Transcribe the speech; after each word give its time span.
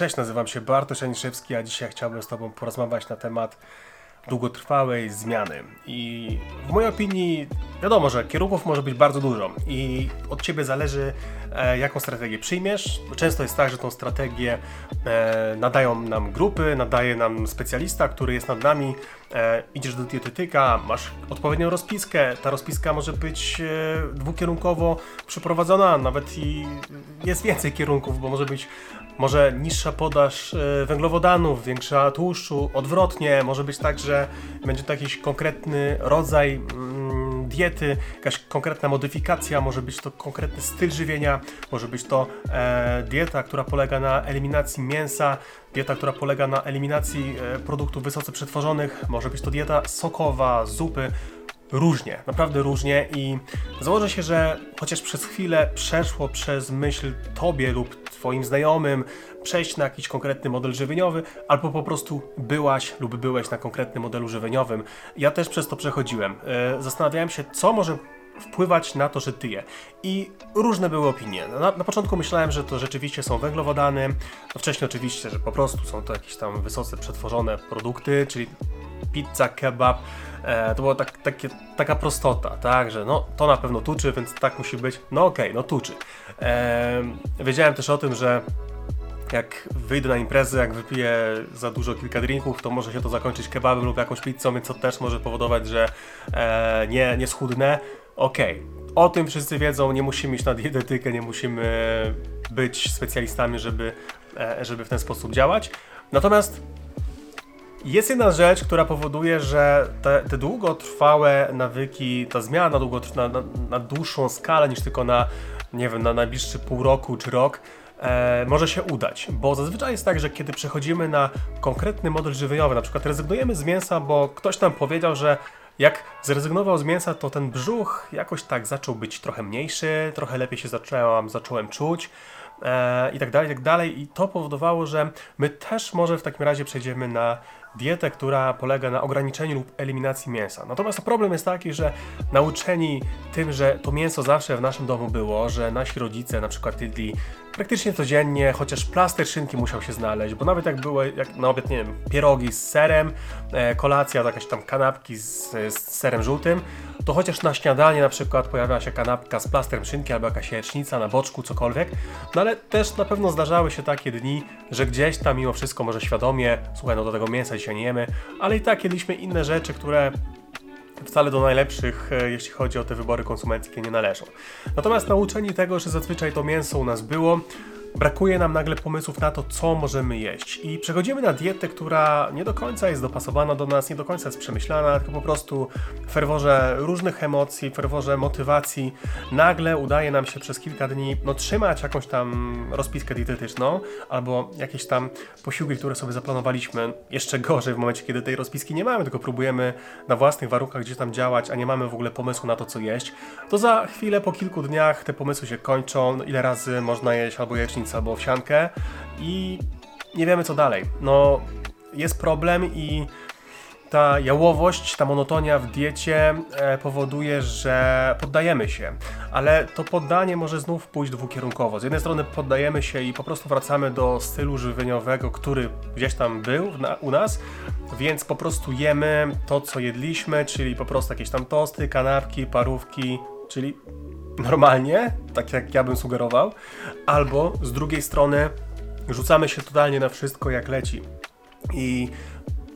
Cześć, 0.00 0.16
nazywam 0.16 0.46
się 0.46 0.60
Bartosz 0.60 1.02
Aniszewski, 1.02 1.54
a 1.54 1.62
dzisiaj 1.62 1.90
chciałbym 1.90 2.22
z 2.22 2.26
Tobą 2.26 2.50
porozmawiać 2.50 3.08
na 3.08 3.16
temat 3.16 3.56
długotrwałej 4.28 5.10
zmiany. 5.10 5.62
I 5.86 6.38
w 6.68 6.72
mojej 6.72 6.88
opinii 6.88 7.46
wiadomo, 7.82 8.10
że 8.10 8.24
kierunków 8.24 8.66
może 8.66 8.82
być 8.82 8.94
bardzo 8.94 9.20
dużo 9.20 9.50
i 9.66 10.08
od 10.30 10.42
Ciebie 10.42 10.64
zależy, 10.64 11.12
e, 11.52 11.78
jaką 11.78 12.00
strategię 12.00 12.38
przyjmiesz. 12.38 13.00
Często 13.16 13.42
jest 13.42 13.56
tak, 13.56 13.70
że 13.70 13.78
tą 13.78 13.90
strategię 13.90 14.58
e, 15.06 15.56
nadają 15.58 16.02
nam 16.02 16.32
grupy, 16.32 16.76
nadaje 16.76 17.16
nam 17.16 17.46
specjalista, 17.46 18.08
który 18.08 18.34
jest 18.34 18.48
nad 18.48 18.62
nami. 18.62 18.94
E, 19.34 19.62
idziesz 19.74 19.94
do 19.94 20.04
dietetyka, 20.04 20.80
masz 20.86 21.10
odpowiednią 21.30 21.70
rozpiskę. 21.70 22.36
Ta 22.42 22.50
rozpiska 22.50 22.92
może 22.92 23.12
być 23.12 23.62
dwukierunkowo 24.14 24.96
przeprowadzona, 25.26 25.98
nawet 25.98 26.38
i 26.38 26.66
jest 27.24 27.42
więcej 27.42 27.72
kierunków, 27.72 28.20
bo 28.20 28.28
może 28.28 28.46
być 28.46 28.68
może 29.18 29.52
niższa 29.58 29.92
podaż 29.92 30.56
węglowodanów, 30.86 31.64
większa 31.64 32.10
tłuszczu, 32.10 32.70
odwrotnie, 32.74 33.42
może 33.42 33.64
być 33.64 33.78
tak, 33.78 33.98
że 33.98 34.09
będzie 34.66 34.82
to 34.82 34.92
jakiś 34.92 35.16
konkretny 35.16 35.96
rodzaj 36.00 36.60
mm, 36.74 37.48
diety, 37.48 37.96
jakaś 38.14 38.38
konkretna 38.38 38.88
modyfikacja, 38.88 39.60
może 39.60 39.82
być 39.82 39.96
to 39.96 40.10
konkretny 40.10 40.62
styl 40.62 40.90
żywienia, 40.90 41.40
może 41.72 41.88
być 41.88 42.04
to 42.04 42.26
e, 42.52 43.04
dieta, 43.08 43.42
która 43.42 43.64
polega 43.64 44.00
na 44.00 44.22
eliminacji 44.22 44.82
mięsa, 44.82 45.36
dieta, 45.74 45.94
która 45.94 46.12
polega 46.12 46.46
na 46.46 46.62
eliminacji 46.62 47.36
e, 47.54 47.58
produktów 47.58 48.02
wysoce 48.02 48.32
przetworzonych, 48.32 49.04
może 49.08 49.30
być 49.30 49.40
to 49.40 49.50
dieta 49.50 49.82
sokowa, 49.86 50.66
zupy, 50.66 51.10
różnie, 51.72 52.22
naprawdę 52.26 52.62
różnie 52.62 53.08
i 53.16 53.38
założę 53.80 54.10
się, 54.10 54.22
że 54.22 54.60
chociaż 54.80 55.02
przez 55.02 55.24
chwilę 55.24 55.70
przeszło 55.74 56.28
przez 56.28 56.70
myśl 56.70 57.14
tobie 57.34 57.72
lub 57.72 58.09
twoim 58.20 58.44
znajomym 58.44 59.04
przejść 59.42 59.76
na 59.76 59.84
jakiś 59.84 60.08
konkretny 60.08 60.50
model 60.50 60.72
żywieniowy, 60.72 61.22
albo 61.48 61.70
po 61.70 61.82
prostu 61.82 62.22
byłaś 62.38 62.94
lub 63.00 63.16
byłeś 63.16 63.50
na 63.50 63.58
konkretnym 63.58 64.02
modelu 64.02 64.28
żywieniowym. 64.28 64.82
Ja 65.16 65.30
też 65.30 65.48
przez 65.48 65.68
to 65.68 65.76
przechodziłem. 65.76 66.34
E, 66.44 66.82
zastanawiałem 66.82 67.28
się, 67.28 67.44
co 67.52 67.72
może 67.72 67.98
wpływać 68.40 68.94
na 68.94 69.08
to, 69.08 69.20
że 69.20 69.32
tyję. 69.32 69.64
I 70.02 70.30
różne 70.54 70.88
były 70.88 71.08
opinie. 71.08 71.48
Na, 71.48 71.58
na, 71.58 71.84
początku 71.84 72.16
myślałem, 72.16 72.50
że 72.50 72.64
to 72.64 72.78
rzeczywiście 72.78 73.22
są 73.22 73.38
węglowodany, 73.38 74.08
no 74.54 74.58
wcześniej 74.58 74.86
oczywiście, 74.86 75.30
że 75.30 75.38
po 75.38 75.52
prostu 75.52 75.78
są 75.84 76.02
to 76.02 76.12
jakieś 76.12 76.36
tam 76.36 76.62
wysoce 76.62 76.96
przetworzone 76.96 77.58
produkty, 77.58 78.26
czyli 78.28 78.46
pizza, 79.12 79.48
kebab, 79.48 79.98
e, 80.44 80.74
to 80.74 80.82
była 80.82 80.94
tak, 80.94 81.18
taka 81.76 81.96
prostota, 81.96 82.50
tak, 82.50 82.90
że 82.90 83.04
no 83.04 83.26
to 83.36 83.46
na 83.46 83.56
pewno 83.56 83.80
tuczy, 83.80 84.12
więc 84.12 84.34
tak 84.34 84.58
musi 84.58 84.76
być, 84.76 85.00
no 85.10 85.26
okej, 85.26 85.44
okay, 85.44 85.54
no 85.54 85.62
tuczy. 85.62 85.92
Wiedziałem 87.40 87.74
też 87.74 87.90
o 87.90 87.98
tym, 87.98 88.14
że 88.14 88.42
jak 89.32 89.68
wyjdę 89.70 90.08
na 90.08 90.16
imprezę, 90.16 90.58
jak 90.58 90.74
wypiję 90.74 91.14
za 91.54 91.70
dużo 91.70 91.94
kilka 91.94 92.20
drinków, 92.20 92.62
to 92.62 92.70
może 92.70 92.92
się 92.92 93.00
to 93.00 93.08
zakończyć 93.08 93.48
kebabem 93.48 93.84
lub 93.84 93.96
jakąś 93.96 94.20
pizzą, 94.20 94.54
więc 94.54 94.66
to 94.66 94.74
też 94.74 95.00
może 95.00 95.20
powodować, 95.20 95.68
że 95.68 95.88
e, 96.32 96.86
nie, 96.88 97.16
nie 97.16 97.26
schudnę. 97.26 97.78
Okej, 98.16 98.52
okay. 98.54 98.94
o 98.94 99.08
tym 99.08 99.26
wszyscy 99.26 99.58
wiedzą, 99.58 99.92
nie 99.92 100.02
musimy 100.02 100.34
iść 100.36 100.44
na 100.44 100.54
dietetykę, 100.54 101.12
nie 101.12 101.22
musimy 101.22 101.64
być 102.50 102.92
specjalistami, 102.92 103.58
żeby, 103.58 103.92
e, 104.36 104.64
żeby 104.64 104.84
w 104.84 104.88
ten 104.88 104.98
sposób 104.98 105.32
działać. 105.32 105.70
Natomiast 106.12 106.62
jest 107.84 108.10
jedna 108.10 108.30
rzecz, 108.30 108.64
która 108.64 108.84
powoduje, 108.84 109.40
że 109.40 109.88
te, 110.02 110.24
te 110.30 110.38
długotrwałe 110.38 111.50
nawyki, 111.52 112.26
ta 112.26 112.40
zmiana 112.40 112.78
na, 113.16 113.28
na, 113.28 113.42
na 113.70 113.78
dłuższą 113.78 114.28
skalę 114.28 114.68
niż 114.68 114.80
tylko 114.80 115.04
na, 115.04 115.26
nie 115.72 115.88
wiem, 115.88 116.02
na 116.02 116.14
najbliższy 116.14 116.58
pół 116.58 116.82
roku 116.82 117.16
czy 117.16 117.30
rok, 117.30 117.60
e, 118.00 118.44
może 118.48 118.68
się 118.68 118.82
udać, 118.82 119.28
bo 119.30 119.54
zazwyczaj 119.54 119.92
jest 119.92 120.04
tak, 120.04 120.20
że 120.20 120.30
kiedy 120.30 120.52
przechodzimy 120.52 121.08
na 121.08 121.30
konkretny 121.60 122.10
model 122.10 122.34
żywieniowy, 122.34 122.74
na 122.74 122.82
przykład 122.82 123.06
rezygnujemy 123.06 123.54
z 123.54 123.64
mięsa, 123.64 124.00
bo 124.00 124.28
ktoś 124.28 124.60
nam 124.60 124.72
powiedział, 124.72 125.16
że 125.16 125.36
jak 125.78 126.04
zrezygnował 126.22 126.78
z 126.78 126.84
mięsa, 126.84 127.14
to 127.14 127.30
ten 127.30 127.50
brzuch 127.50 128.08
jakoś 128.12 128.42
tak 128.42 128.66
zaczął 128.66 128.94
być 128.94 129.20
trochę 129.20 129.42
mniejszy, 129.42 130.12
trochę 130.14 130.38
lepiej 130.38 130.58
się 130.58 130.68
zacząłem, 130.68 131.28
zacząłem 131.28 131.68
czuć 131.68 132.10
e, 132.62 133.12
i 133.12 133.18
tak 133.18 133.30
dalej, 133.30 133.50
i 133.50 133.54
tak 133.54 133.62
dalej. 133.62 134.00
I 134.00 134.06
to 134.08 134.28
powodowało, 134.28 134.86
że 134.86 135.10
my 135.38 135.50
też 135.50 135.94
może 135.94 136.18
w 136.18 136.22
takim 136.22 136.46
razie 136.46 136.64
przejdziemy 136.64 137.08
na 137.08 137.38
dietę, 137.74 138.10
która 138.10 138.54
polega 138.54 138.90
na 138.90 139.02
ograniczeniu 139.02 139.54
lub 139.54 139.72
eliminacji 139.76 140.32
mięsa. 140.32 140.66
Natomiast 140.66 141.00
problem 141.00 141.32
jest 141.32 141.44
taki, 141.44 141.72
że 141.72 141.92
nauczeni 142.32 143.02
tym, 143.32 143.52
że 143.52 143.78
to 143.82 143.92
mięso 143.92 144.22
zawsze 144.22 144.56
w 144.56 144.60
naszym 144.60 144.86
domu 144.86 145.08
było, 145.08 145.48
że 145.48 145.70
nasi 145.72 146.00
rodzice 146.00 146.40
na 146.40 146.48
przykład 146.48 146.80
jedli 146.80 147.14
praktycznie 147.52 147.92
codziennie, 147.92 148.52
chociaż 148.52 148.84
plaster 148.84 149.28
szynki 149.28 149.56
musiał 149.56 149.82
się 149.82 149.92
znaleźć, 149.92 150.34
bo 150.34 150.44
nawet 150.44 150.66
jak 150.66 150.80
były 150.80 151.12
jak 151.16 151.36
na 151.36 151.48
obiad, 151.48 151.70
nie 151.70 151.76
wiem, 151.76 151.94
pierogi 152.10 152.52
z 152.52 152.68
serem, 152.68 153.12
e, 153.52 153.74
kolacja, 153.74 154.22
jakieś 154.22 154.46
tam 154.46 154.62
kanapki 154.62 155.16
z, 155.16 155.50
z 155.50 155.74
serem 155.74 156.22
żółtym, 156.22 156.60
to 157.04 157.14
chociaż 157.14 157.42
na 157.42 157.54
śniadanie 157.54 158.00
na 158.00 158.08
przykład 158.08 158.48
pojawiała 158.48 158.80
się 158.80 158.92
kanapka 158.92 159.40
z 159.40 159.48
plastrem 159.48 159.84
szynki 159.84 160.12
albo 160.12 160.26
jakaś 160.26 160.52
jajecznica 160.52 160.98
na 160.98 161.08
boczku, 161.08 161.42
cokolwiek, 161.42 161.90
no 162.34 162.40
ale 162.40 162.56
też 162.56 162.96
na 162.96 163.04
pewno 163.04 163.30
zdarzały 163.30 163.70
się 163.70 163.82
takie 163.82 164.12
dni, 164.12 164.44
że 164.70 164.86
gdzieś 164.86 165.18
tam 165.18 165.36
mimo 165.36 165.52
wszystko 165.52 165.84
może 165.84 166.00
świadomie, 166.00 166.58
słuchaj, 166.74 166.96
no 166.96 167.04
do 167.04 167.12
tego 167.12 167.26
mięsa 167.26 167.56
dzisiaj 167.56 167.74
nie 167.74 167.82
jemy, 167.82 168.06
ale 168.40 168.56
i 168.56 168.60
tak 168.60 168.84
jedliśmy 168.84 169.14
inne 169.14 169.44
rzeczy, 169.44 169.74
które 169.74 170.12
wcale 171.04 171.30
do 171.30 171.40
najlepszych, 171.40 172.10
e, 172.12 172.30
jeśli 172.30 172.50
chodzi 172.50 172.78
o 172.78 172.84
te 172.84 172.94
wybory 172.94 173.24
konsumenckie, 173.24 173.80
nie 173.80 173.90
należą. 173.90 174.24
Natomiast 174.76 175.08
nauczeni 175.08 175.54
tego, 175.54 175.78
że 175.78 175.90
zazwyczaj 175.90 176.32
to 176.32 176.44
mięso 176.44 176.78
u 176.78 176.84
nas 176.84 177.02
było, 177.02 177.40
brakuje 177.94 178.38
nam 178.38 178.52
nagle 178.52 178.76
pomysłów 178.76 179.20
na 179.20 179.30
to, 179.30 179.42
co 179.42 179.74
możemy 179.74 180.18
jeść. 180.18 180.60
I 180.62 180.78
przechodzimy 180.78 181.22
na 181.22 181.32
dietę, 181.32 181.68
która 181.68 182.30
nie 182.32 182.44
do 182.44 182.54
końca 182.54 182.88
jest 182.88 183.02
dopasowana 183.02 183.54
do 183.54 183.66
nas, 183.66 183.90
nie 183.90 183.96
do 183.96 184.04
końca 184.04 184.28
jest 184.28 184.38
przemyślana, 184.38 184.98
tylko 184.98 185.12
po 185.12 185.22
prostu 185.22 185.68
w 186.06 186.12
ferworze 186.12 186.76
różnych 186.78 187.22
emocji, 187.22 187.70
w 187.70 187.74
ferworze 187.74 188.16
motywacji, 188.16 188.92
nagle 189.32 189.76
udaje 189.76 190.10
nam 190.10 190.26
się 190.26 190.40
przez 190.40 190.60
kilka 190.60 190.88
dni 190.88 191.16
no, 191.24 191.34
trzymać 191.34 191.82
jakąś 191.82 192.06
tam 192.06 192.66
rozpiskę 192.72 193.14
dietetyczną 193.14 193.80
albo 194.08 194.50
jakieś 194.56 194.86
tam 194.86 195.10
posiłki, 195.44 195.76
które 195.76 195.94
sobie 195.94 196.12
zaplanowaliśmy. 196.12 196.92
Jeszcze 197.10 197.38
gorzej 197.38 197.74
w 197.74 197.78
momencie, 197.78 198.02
kiedy 198.02 198.22
tej 198.22 198.36
rozpiski 198.36 198.74
nie 198.74 198.84
mamy, 198.84 199.04
tylko 199.04 199.18
próbujemy 199.18 199.74
na 200.08 200.16
własnych 200.16 200.50
warunkach 200.50 200.82
gdzieś 200.82 200.96
tam 200.96 201.12
działać, 201.12 201.50
a 201.50 201.54
nie 201.54 201.66
mamy 201.66 201.88
w 201.88 201.94
ogóle 201.94 202.10
pomysłu 202.10 202.46
na 202.46 202.56
to, 202.56 202.66
co 202.66 202.78
jeść, 202.78 203.12
to 203.48 203.58
za 203.58 203.86
chwilę, 203.86 204.20
po 204.20 204.32
kilku 204.32 204.62
dniach 204.62 205.04
te 205.04 205.12
pomysły 205.12 205.48
się 205.48 205.58
kończą, 205.58 206.16
no, 206.16 206.24
ile 206.24 206.42
razy 206.42 206.80
można 206.80 207.14
jeść 207.14 207.40
albo 207.40 207.56
jajecznicę 207.80 207.96
albo 207.96 208.12
owsiankę 208.12 208.68
i 209.18 209.58
nie 210.14 210.26
wiemy 210.26 210.44
co 210.44 210.54
dalej. 210.54 210.84
No, 211.00 211.40
jest 211.94 212.20
problem 212.20 212.74
i 212.74 213.06
ta 213.90 214.20
jałowość, 214.20 214.96
ta 214.96 215.04
monotonia 215.04 215.58
w 215.58 215.66
diecie 215.66 216.34
e, 216.56 216.78
powoduje, 216.78 217.42
że 217.42 218.16
poddajemy 218.20 218.68
się, 218.68 218.92
ale 219.32 219.66
to 219.74 219.84
poddanie 219.84 220.36
może 220.36 220.60
znów 220.60 220.86
pójść 220.86 221.12
dwukierunkowo. 221.12 221.80
Z 221.80 221.82
jednej 221.82 222.00
strony 222.00 222.24
poddajemy 222.24 222.82
się 222.82 223.02
i 223.02 223.12
po 223.12 223.24
prostu 223.24 223.48
wracamy 223.48 223.90
do 223.90 224.20
stylu 224.20 224.58
żywieniowego, 224.58 225.30
który 225.30 225.68
gdzieś 225.96 226.14
tam 226.14 226.42
był 226.42 226.72
u 227.00 227.10
nas, 227.10 227.40
więc 227.98 228.24
po 228.24 228.36
prostu 228.36 228.72
jemy 228.72 229.30
to, 229.46 229.60
co 229.60 229.80
jedliśmy, 229.80 230.44
czyli 230.44 230.76
po 230.76 230.84
prostu 230.84 231.12
jakieś 231.12 231.30
tam 231.30 231.46
tosty, 231.46 231.88
kanapki, 231.88 232.46
parówki, 232.46 233.18
czyli 233.50 233.76
normalnie, 234.38 235.12
tak 235.34 235.52
jak 235.52 235.74
ja 235.74 235.84
bym 235.84 235.96
sugerował, 235.96 236.52
albo 237.06 237.52
z 237.62 237.72
drugiej 237.72 238.02
strony 238.02 238.50
rzucamy 239.08 239.48
się 239.48 239.62
totalnie 239.62 240.00
na 240.00 240.08
wszystko 240.08 240.50
jak 240.50 240.68
leci. 240.68 241.02
I 241.74 242.08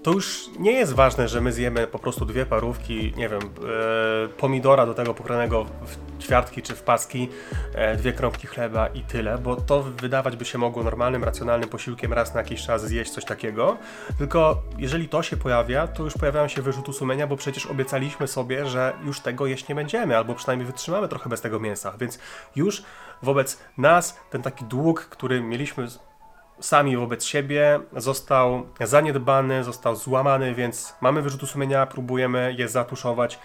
to 0.05 0.13
już 0.13 0.49
nie 0.59 0.73
jest 0.73 0.93
ważne, 0.93 1.29
że 1.29 1.41
my 1.41 1.53
zjemy 1.53 1.87
po 1.87 1.99
prostu 1.99 2.25
dwie 2.25 2.47
parówki, 2.47 3.13
nie 3.17 3.29
wiem, 3.29 3.41
e, 3.41 4.29
pomidora 4.29 4.87
do 4.87 4.95
tego 4.95 5.15
pokranego 5.15 5.65
w 5.65 6.23
ćwiartki 6.23 6.63
czy 6.63 6.75
w 6.75 6.83
paski, 6.83 7.29
e, 7.75 7.97
dwie 7.97 8.13
kromki 8.13 8.47
chleba 8.47 8.87
i 8.87 9.01
tyle, 9.01 9.39
bo 9.39 9.57
to 9.57 9.83
wydawać 9.83 10.37
by 10.37 10.45
się 10.45 10.59
mogło 10.59 10.83
normalnym, 10.83 11.25
racjonalnym 11.25 11.69
posiłkiem 11.69 12.13
raz 12.13 12.35
na 12.35 12.41
jakiś 12.41 12.63
czas 12.63 12.87
zjeść 12.87 13.11
coś 13.11 13.25
takiego. 13.25 13.77
Tylko 14.19 14.63
jeżeli 14.79 15.09
to 15.09 15.23
się 15.23 15.37
pojawia, 15.37 15.87
to 15.87 16.03
już 16.03 16.15
pojawiają 16.15 16.49
się 16.49 16.63
wyrzuty 16.63 16.93
sumienia, 16.93 17.27
bo 17.27 17.37
przecież 17.37 17.67
obiecaliśmy 17.67 18.29
sobie, 18.29 18.67
że 18.67 18.93
już 19.05 19.21
tego 19.21 19.47
jeść 19.47 19.69
nie 19.69 19.75
będziemy, 19.75 20.17
albo 20.17 20.35
przynajmniej 20.35 20.67
wytrzymamy 20.67 21.09
trochę 21.09 21.31
bez 21.31 21.41
tego 21.41 21.61
mięsa, 21.61 21.93
więc 22.01 22.19
już 22.57 22.83
wobec 23.23 23.59
nas 23.79 24.21
ten 24.31 24.43
taki 24.43 24.65
dług, 24.65 25.01
który 25.01 25.41
mieliśmy 25.41 25.87
sami 26.61 26.97
wobec 26.97 27.25
siebie 27.25 27.81
został 27.97 28.67
zaniedbany, 28.81 29.65
został 29.65 29.97
złamany, 29.97 30.55
więc 30.55 30.95
mamy 31.01 31.23
wyrzutu 31.23 31.47
sumienia, 31.47 31.87
próbujemy 31.87 32.55
je 32.59 32.69
zatuszować 32.69 33.39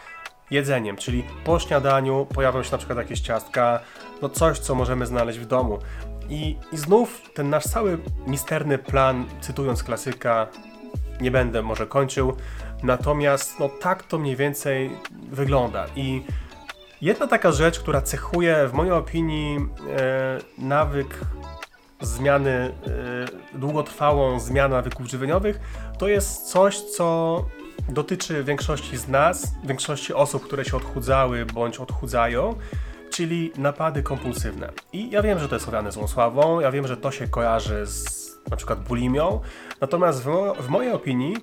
jedzeniem, 0.52 0.98
czyli 0.98 1.24
po 1.44 1.60
śniadaniu 1.60 2.28
pojawią 2.34 2.64
się 2.64 2.72
na 2.72 2.78
przykład 2.78 2.98
jakieś 2.98 3.20
ciastka, 3.20 3.80
no 4.22 4.30
coś, 4.30 4.60
co 4.60 4.76
możemy 4.76 5.06
znaleźć 5.06 5.40
w 5.40 5.46
domu. 5.46 5.80
I, 6.30 6.58
I 6.72 6.78
znów 6.78 7.22
ten 7.34 7.50
nasz 7.50 7.64
cały 7.64 7.98
misterny 8.28 8.78
plan, 8.78 9.26
cytując 9.42 9.84
klasyka, 9.84 10.48
nie 11.22 11.32
będę 11.32 11.62
może 11.62 11.88
kończył, 11.88 12.38
natomiast 12.84 13.60
no 13.60 13.70
tak 13.70 14.04
to 14.04 14.20
mniej 14.20 14.36
więcej 14.36 14.92
wygląda 15.32 15.86
i 15.96 16.24
Jedna 17.02 17.28
taka 17.28 17.52
rzecz, 17.52 17.80
która 17.80 18.02
cechuje 18.02 18.68
w 18.68 18.74
mojej 18.74 18.92
opinii 18.92 19.58
e, 19.58 20.40
nawyk 20.58 21.20
zmiany, 22.02 22.74
yy, 23.54 23.60
długotrwałą 23.60 24.40
zmianę 24.40 24.76
nawyków 24.76 25.08
żywieniowych, 25.08 25.60
to 25.98 26.08
jest 26.08 26.52
coś, 26.52 26.82
co 26.82 27.46
dotyczy 27.90 28.44
większości 28.44 28.98
z 28.98 29.08
nas, 29.08 29.52
większości 29.64 30.14
osób, 30.14 30.44
które 30.44 30.66
się 30.66 30.78
odchudzały 30.78 31.46
bądź 31.46 31.78
odchudzają, 31.78 32.56
czyli 33.12 33.52
napady 33.58 34.04
kompulsywne. 34.04 34.72
I 34.94 35.10
ja 35.10 35.22
wiem, 35.22 35.40
że 35.40 35.48
to 35.50 35.56
jest 35.56 35.68
owiane 35.68 35.92
złą 35.92 36.08
sławą, 36.08 36.60
ja 36.60 36.72
wiem, 36.72 36.88
że 36.88 36.98
to 36.98 37.12
się 37.12 37.28
kojarzy 37.28 37.86
z 37.86 38.30
na 38.50 38.58
przykład 38.58 38.80
bulimią, 38.80 39.42
natomiast 39.82 40.24
w, 40.24 40.54
w 40.60 40.70
mojej 40.70 40.92
opinii 40.92 41.38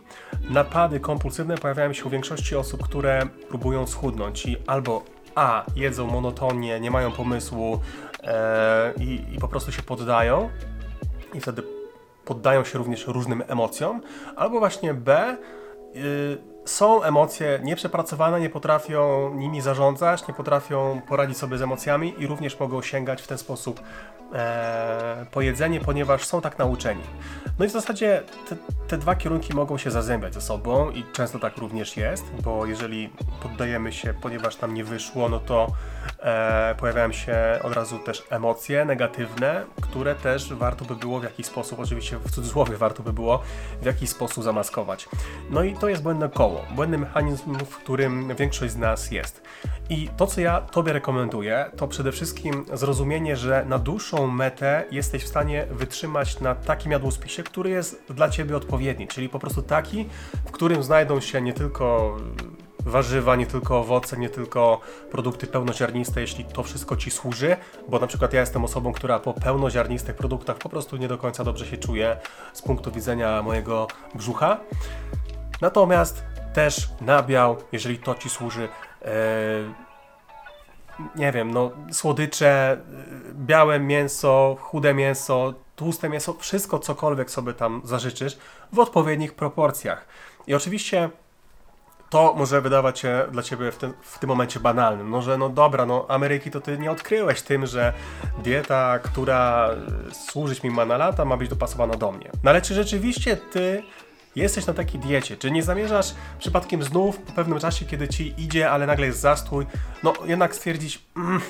napady 0.50 1.00
kompulsywne 1.00 1.58
pojawiają 1.58 1.92
się 1.92 2.04
u 2.04 2.10
większości 2.10 2.56
osób, 2.56 2.82
które 2.82 3.22
próbują 3.48 3.86
schudnąć 3.86 4.46
i 4.46 4.56
albo 4.66 5.04
a. 5.36 5.64
jedzą 5.76 6.06
monotonnie, 6.06 6.80
nie 6.80 6.90
mają 6.90 7.12
pomysłu 7.12 7.80
e, 8.22 8.92
i, 9.00 9.20
i 9.34 9.38
po 9.38 9.48
prostu 9.48 9.72
się 9.72 9.82
poddają 9.82 10.50
i 11.34 11.40
wtedy 11.40 11.62
poddają 12.24 12.64
się 12.64 12.78
również 12.78 13.06
różnym 13.06 13.42
emocjom, 13.48 14.00
albo 14.36 14.58
właśnie 14.58 14.94
B. 14.94 15.36
Y, 15.96 16.55
są 16.66 17.02
emocje 17.02 17.60
nieprzepracowane, 17.62 18.40
nie 18.40 18.50
potrafią 18.50 19.30
nimi 19.34 19.60
zarządzać, 19.60 20.28
nie 20.28 20.34
potrafią 20.34 21.00
poradzić 21.08 21.38
sobie 21.38 21.58
z 21.58 21.62
emocjami 21.62 22.14
i 22.18 22.26
również 22.26 22.60
mogą 22.60 22.82
sięgać 22.82 23.22
w 23.22 23.26
ten 23.26 23.38
sposób 23.38 23.80
e, 24.34 25.26
po 25.30 25.40
jedzenie, 25.40 25.80
ponieważ 25.80 26.24
są 26.24 26.40
tak 26.40 26.58
nauczeni. 26.58 27.02
No 27.58 27.64
i 27.64 27.68
w 27.68 27.72
zasadzie 27.72 28.22
te, 28.48 28.56
te, 28.88 28.98
dwa 28.98 29.14
kierunki 29.14 29.54
mogą 29.54 29.78
się 29.78 29.90
zazębiać 29.90 30.34
ze 30.34 30.40
sobą 30.40 30.90
i 30.90 31.04
często 31.12 31.38
tak 31.38 31.56
również 31.56 31.96
jest, 31.96 32.24
bo 32.44 32.66
jeżeli 32.66 33.10
poddajemy 33.42 33.92
się, 33.92 34.14
ponieważ 34.22 34.60
nam 34.60 34.74
nie 34.74 34.84
wyszło, 34.84 35.28
no 35.28 35.40
to 35.40 35.66
e, 36.20 36.74
pojawiają 36.78 37.12
się 37.12 37.36
od 37.62 37.72
razu 37.72 37.98
też 37.98 38.24
emocje 38.30 38.84
negatywne, 38.84 39.64
które 39.80 40.14
też 40.14 40.54
warto 40.54 40.84
by 40.84 40.96
było 40.96 41.20
w 41.20 41.24
jakiś 41.24 41.46
sposób, 41.46 41.80
oczywiście 41.80 42.18
w 42.18 42.30
cudzysłowie 42.30 42.76
warto 42.76 43.02
by 43.02 43.12
było 43.12 43.42
w 43.82 43.84
jakiś 43.84 44.10
sposób 44.10 44.44
zamaskować. 44.44 45.08
No 45.50 45.62
i 45.62 45.74
to 45.74 45.88
jest 45.88 46.02
błędne 46.02 46.28
koło, 46.28 46.55
błędny 46.70 46.98
mechanizm, 46.98 47.58
w 47.58 47.76
którym 47.76 48.34
większość 48.36 48.72
z 48.72 48.76
nas 48.76 49.10
jest. 49.10 49.42
I 49.90 50.08
to, 50.16 50.26
co 50.26 50.40
ja 50.40 50.60
Tobie 50.60 50.92
rekomenduję, 50.92 51.70
to 51.76 51.88
przede 51.88 52.12
wszystkim 52.12 52.64
zrozumienie, 52.72 53.36
że 53.36 53.64
na 53.68 53.78
dłuższą 53.78 54.26
metę 54.26 54.84
jesteś 54.90 55.24
w 55.24 55.28
stanie 55.28 55.66
wytrzymać 55.70 56.40
na 56.40 56.54
takim 56.54 56.92
jadłospisie, 56.92 57.42
który 57.42 57.70
jest 57.70 58.02
dla 58.10 58.30
Ciebie 58.30 58.56
odpowiedni, 58.56 59.08
czyli 59.08 59.28
po 59.28 59.38
prostu 59.38 59.62
taki, 59.62 60.08
w 60.46 60.50
którym 60.50 60.82
znajdą 60.82 61.20
się 61.20 61.40
nie 61.40 61.52
tylko 61.52 62.16
warzywa, 62.86 63.36
nie 63.36 63.46
tylko 63.46 63.78
owoce, 63.78 64.16
nie 64.16 64.28
tylko 64.28 64.80
produkty 65.10 65.46
pełnoziarniste, 65.46 66.20
jeśli 66.20 66.44
to 66.44 66.62
wszystko 66.62 66.96
Ci 66.96 67.10
służy, 67.10 67.56
bo 67.88 67.98
na 67.98 68.06
przykład 68.06 68.32
ja 68.32 68.40
jestem 68.40 68.64
osobą, 68.64 68.92
która 68.92 69.18
po 69.18 69.34
pełnoziarnistych 69.34 70.16
produktach 70.16 70.58
po 70.58 70.68
prostu 70.68 70.96
nie 70.96 71.08
do 71.08 71.18
końca 71.18 71.44
dobrze 71.44 71.66
się 71.66 71.76
czuje 71.76 72.16
z 72.52 72.62
punktu 72.62 72.92
widzenia 72.92 73.42
mojego 73.42 73.86
brzucha. 74.14 74.60
Natomiast 75.60 76.24
też 76.56 76.88
nabiał, 77.00 77.56
jeżeli 77.72 77.98
to 77.98 78.14
Ci 78.14 78.30
służy, 78.30 78.68
e, 79.02 79.08
nie 81.16 81.32
wiem, 81.32 81.50
no 81.50 81.70
słodycze, 81.92 82.72
e, 82.72 82.78
białe 83.34 83.80
mięso, 83.80 84.56
chude 84.60 84.94
mięso, 84.94 85.54
tłuste 85.76 86.08
mięso, 86.08 86.34
wszystko 86.34 86.78
cokolwiek 86.78 87.30
sobie 87.30 87.52
tam 87.52 87.80
zażyczysz 87.84 88.38
w 88.72 88.78
odpowiednich 88.78 89.34
proporcjach. 89.34 90.06
I 90.46 90.54
oczywiście 90.54 91.10
to 92.10 92.34
może 92.36 92.60
wydawać 92.60 92.98
się 92.98 93.26
dla 93.30 93.42
ciebie 93.42 93.72
w, 93.72 93.76
ten, 93.76 93.92
w 94.02 94.18
tym 94.18 94.28
momencie 94.28 94.60
banalnym. 94.60 95.10
No, 95.10 95.22
że 95.22 95.38
no 95.38 95.48
dobra, 95.48 95.86
no 95.86 96.06
Ameryki 96.08 96.50
to 96.50 96.60
ty 96.60 96.78
nie 96.78 96.90
odkryłeś 96.90 97.42
tym, 97.42 97.66
że 97.66 97.92
dieta, 98.42 98.98
która 98.98 99.70
służyć 100.12 100.62
mi 100.62 100.70
ma 100.70 100.86
na 100.86 100.96
lata, 100.96 101.24
ma 101.24 101.36
być 101.36 101.48
dopasowana 101.48 101.94
do 101.94 102.12
mnie. 102.12 102.30
No 102.44 102.50
ale 102.50 102.62
czy 102.62 102.74
rzeczywiście 102.74 103.36
ty 103.36 103.82
jesteś 104.36 104.66
na 104.66 104.74
takiej 104.74 105.00
diecie, 105.00 105.36
czy 105.36 105.50
nie 105.50 105.62
zamierzasz 105.62 106.14
przypadkiem 106.38 106.82
znów 106.82 107.18
po 107.18 107.32
pewnym 107.32 107.58
czasie, 107.58 107.86
kiedy 107.86 108.08
ci 108.08 108.34
idzie, 108.38 108.70
ale 108.70 108.86
nagle 108.86 109.06
jest 109.06 109.20
zastój, 109.20 109.66
no 110.02 110.12
jednak 110.26 110.54
stwierdzić, 110.54 111.02
mm, 111.16 111.40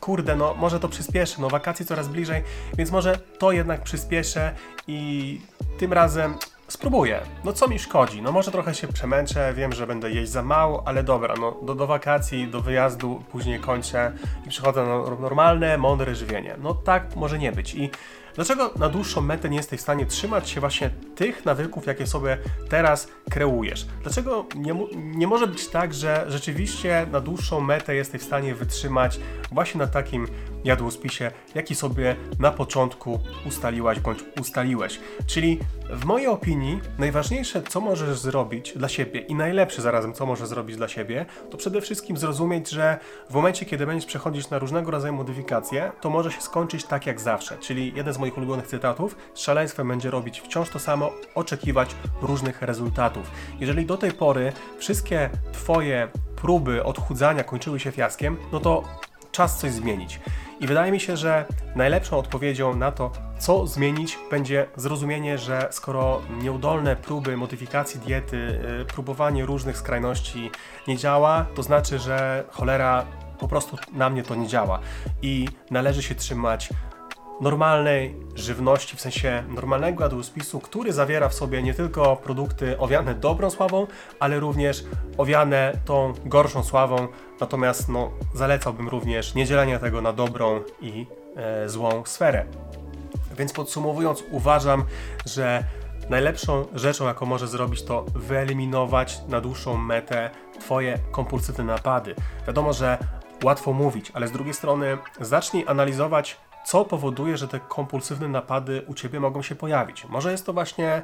kurde, 0.00 0.36
no 0.36 0.54
może 0.54 0.80
to 0.80 0.88
przyspieszę, 0.88 1.36
no 1.40 1.50
wakacje 1.50 1.86
coraz 1.86 2.08
bliżej, 2.08 2.42
więc 2.78 2.90
może 2.90 3.18
to 3.38 3.52
jednak 3.52 3.82
przyspieszę 3.82 4.54
i 4.86 5.40
tym 5.78 5.92
razem 5.92 6.34
spróbuję. 6.68 7.20
No 7.44 7.52
co 7.52 7.68
mi 7.68 7.78
szkodzi? 7.78 8.22
No 8.22 8.32
może 8.32 8.50
trochę 8.50 8.74
się 8.74 8.88
przemęczę, 8.88 9.54
wiem, 9.54 9.72
że 9.72 9.86
będę 9.86 10.10
jeść 10.10 10.32
za 10.32 10.42
mało, 10.42 10.82
ale 10.86 11.02
dobra, 11.02 11.34
no 11.40 11.56
do, 11.62 11.74
do 11.74 11.86
wakacji, 11.86 12.48
do 12.48 12.60
wyjazdu 12.60 13.22
później 13.32 13.60
kończę 13.60 14.12
i 14.46 14.48
przychodzę 14.48 14.82
na 14.82 14.98
normalne, 14.98 15.78
mądre 15.78 16.14
żywienie. 16.14 16.56
No 16.62 16.74
tak 16.74 17.16
może 17.16 17.38
nie 17.38 17.52
być 17.52 17.74
i 17.74 17.90
Dlaczego 18.34 18.70
na 18.78 18.88
dłuższą 18.88 19.20
metę 19.20 19.50
nie 19.50 19.56
jesteś 19.56 19.80
w 19.80 19.82
stanie 19.82 20.06
trzymać 20.06 20.50
się 20.50 20.60
właśnie 20.60 20.90
tych 21.14 21.44
nawyków, 21.44 21.86
jakie 21.86 22.06
sobie 22.06 22.38
teraz 22.68 23.08
kreujesz? 23.30 23.86
Dlaczego 24.02 24.46
nie, 24.56 24.74
nie 24.94 25.26
może 25.26 25.46
być 25.46 25.68
tak, 25.68 25.94
że 25.94 26.24
rzeczywiście 26.28 27.06
na 27.12 27.20
dłuższą 27.20 27.60
metę 27.60 27.94
jesteś 27.94 28.22
w 28.22 28.24
stanie 28.24 28.54
wytrzymać 28.54 29.20
właśnie 29.52 29.78
na 29.78 29.86
takim 29.86 30.26
jadłospisie, 30.64 31.30
jaki 31.54 31.74
sobie 31.74 32.16
na 32.38 32.50
początku 32.50 33.20
ustaliłaś 33.46 34.00
bądź 34.00 34.18
ustaliłeś? 34.40 35.00
Czyli 35.26 35.58
w 35.90 36.04
mojej 36.04 36.26
opinii 36.26 36.80
najważniejsze, 36.98 37.62
co 37.62 37.80
możesz 37.80 38.18
zrobić 38.18 38.72
dla 38.76 38.88
siebie 38.88 39.20
i 39.20 39.34
najlepsze 39.34 39.82
zarazem, 39.82 40.12
co 40.12 40.26
możesz 40.26 40.48
zrobić 40.48 40.76
dla 40.76 40.88
siebie, 40.88 41.26
to 41.50 41.56
przede 41.56 41.80
wszystkim 41.80 42.16
zrozumieć, 42.16 42.70
że 42.70 42.98
w 43.30 43.34
momencie, 43.34 43.66
kiedy 43.66 43.86
będziesz 43.86 44.06
przechodzić 44.06 44.50
na 44.50 44.58
różnego 44.58 44.90
rodzaju 44.90 45.14
modyfikacje, 45.14 45.92
to 46.00 46.10
może 46.10 46.32
się 46.32 46.40
skończyć 46.40 46.84
tak 46.84 47.06
jak 47.06 47.20
zawsze. 47.20 47.58
Czyli 47.58 47.92
jeden 47.96 48.14
z 48.14 48.18
moich 48.18 48.36
ulubionych 48.38 48.66
cytatów, 48.66 49.16
szaleństwem 49.34 49.88
będzie 49.88 50.10
robić 50.10 50.40
wciąż 50.40 50.68
to 50.68 50.78
samo, 50.78 51.12
oczekiwać 51.34 51.96
różnych 52.22 52.62
rezultatów. 52.62 53.30
Jeżeli 53.60 53.86
do 53.86 53.96
tej 53.96 54.12
pory 54.12 54.52
wszystkie 54.78 55.30
Twoje 55.52 56.08
próby 56.36 56.84
odchudzania 56.84 57.44
kończyły 57.44 57.80
się 57.80 57.92
fiaskiem, 57.92 58.36
no 58.52 58.60
to 58.60 58.82
czas 59.32 59.58
coś 59.58 59.72
zmienić. 59.72 60.20
I 60.62 60.66
wydaje 60.66 60.92
mi 60.92 61.00
się, 61.00 61.16
że 61.16 61.44
najlepszą 61.76 62.18
odpowiedzią 62.18 62.76
na 62.76 62.92
to, 62.92 63.12
co 63.38 63.66
zmienić, 63.66 64.18
będzie 64.30 64.66
zrozumienie, 64.76 65.38
że 65.38 65.68
skoro 65.70 66.22
nieudolne 66.42 66.96
próby 66.96 67.36
modyfikacji 67.36 68.00
diety, 68.00 68.36
y, 68.80 68.84
próbowanie 68.84 69.46
różnych 69.46 69.76
skrajności 69.76 70.50
nie 70.88 70.96
działa, 70.96 71.46
to 71.54 71.62
znaczy, 71.62 71.98
że 71.98 72.44
cholera 72.50 73.06
po 73.38 73.48
prostu 73.48 73.76
na 73.92 74.10
mnie 74.10 74.22
to 74.22 74.34
nie 74.34 74.46
działa. 74.46 74.80
I 75.22 75.48
należy 75.70 76.02
się 76.02 76.14
trzymać 76.14 76.68
normalnej 77.42 78.14
żywności, 78.34 78.96
w 78.96 79.00
sensie 79.00 79.44
normalnego 79.48 80.04
jadłospisu, 80.04 80.60
który 80.60 80.92
zawiera 80.92 81.28
w 81.28 81.34
sobie 81.34 81.62
nie 81.62 81.74
tylko 81.74 82.16
produkty 82.16 82.78
owiane 82.78 83.14
dobrą 83.14 83.50
sławą, 83.50 83.86
ale 84.20 84.40
również 84.40 84.84
owiane 85.18 85.72
tą 85.84 86.12
gorszą 86.24 86.62
sławą. 86.64 87.08
Natomiast 87.40 87.88
no, 87.88 88.10
zalecałbym 88.34 88.88
również 88.88 89.34
nie 89.34 89.46
dzielenie 89.46 89.78
tego 89.78 90.02
na 90.02 90.12
dobrą 90.12 90.60
i 90.80 91.06
e, 91.36 91.68
złą 91.68 92.02
sferę. 92.06 92.44
Więc 93.38 93.52
podsumowując, 93.52 94.24
uważam, 94.30 94.84
że 95.26 95.64
najlepszą 96.10 96.66
rzeczą, 96.74 97.06
jaką 97.06 97.26
możesz 97.26 97.48
zrobić, 97.48 97.82
to 97.82 98.04
wyeliminować 98.14 99.20
na 99.28 99.40
dłuższą 99.40 99.76
metę 99.76 100.30
Twoje 100.60 100.98
kompulsywne 101.12 101.64
napady. 101.64 102.14
Wiadomo, 102.46 102.72
że 102.72 102.98
łatwo 103.44 103.72
mówić, 103.72 104.10
ale 104.14 104.28
z 104.28 104.32
drugiej 104.32 104.54
strony 104.54 104.98
zacznij 105.20 105.64
analizować 105.66 106.36
co 106.64 106.84
powoduje, 106.84 107.36
że 107.36 107.48
te 107.48 107.60
kompulsywne 107.60 108.28
napady 108.28 108.84
u 108.86 108.94
ciebie 108.94 109.20
mogą 109.20 109.42
się 109.42 109.54
pojawić. 109.54 110.04
Może 110.04 110.32
jest 110.32 110.46
to 110.46 110.52
właśnie 110.52 111.02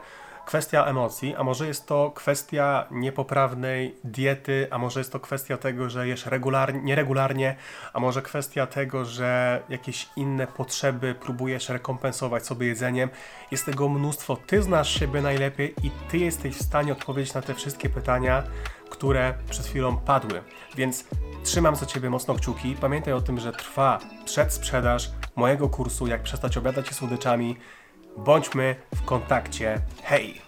kwestia 0.48 0.84
emocji, 0.84 1.34
a 1.36 1.44
może 1.44 1.66
jest 1.66 1.86
to 1.86 2.12
kwestia 2.14 2.86
niepoprawnej 2.90 3.94
diety, 4.04 4.66
a 4.70 4.78
może 4.78 5.00
jest 5.00 5.12
to 5.12 5.20
kwestia 5.20 5.56
tego, 5.56 5.90
że 5.90 6.08
jesz 6.08 6.26
regularnie, 6.26 6.80
nieregularnie, 6.80 7.56
a 7.92 8.00
może 8.00 8.22
kwestia 8.22 8.66
tego, 8.66 9.04
że 9.04 9.62
jakieś 9.68 10.08
inne 10.16 10.46
potrzeby 10.46 11.14
próbujesz 11.14 11.68
rekompensować 11.68 12.46
sobie 12.46 12.66
jedzeniem. 12.66 13.08
Jest 13.50 13.66
tego 13.66 13.88
mnóstwo. 13.88 14.36
Ty 14.36 14.62
znasz 14.62 15.00
siebie 15.00 15.22
najlepiej 15.22 15.74
i 15.82 15.90
ty 16.10 16.18
jesteś 16.18 16.54
w 16.54 16.62
stanie 16.62 16.92
odpowiedzieć 16.92 17.34
na 17.34 17.42
te 17.42 17.54
wszystkie 17.54 17.88
pytania, 17.88 18.42
które 18.90 19.34
przed 19.50 19.66
chwilą 19.66 19.96
padły. 19.96 20.42
Więc 20.76 21.04
trzymam 21.44 21.76
za 21.76 21.86
ciebie 21.86 22.10
mocno 22.10 22.34
kciuki. 22.34 22.76
Pamiętaj 22.80 23.12
o 23.12 23.20
tym, 23.20 23.40
że 23.40 23.52
trwa 23.52 23.98
przedsprzedaż 24.24 25.10
mojego 25.36 25.68
kursu 25.68 26.06
Jak 26.06 26.22
przestać 26.22 26.56
obiadać 26.56 26.88
się 26.88 26.94
słodyczami. 26.94 27.56
Bądźmy 28.24 28.76
w 28.94 29.04
kontakcie. 29.04 29.78
Hej! 30.02 30.47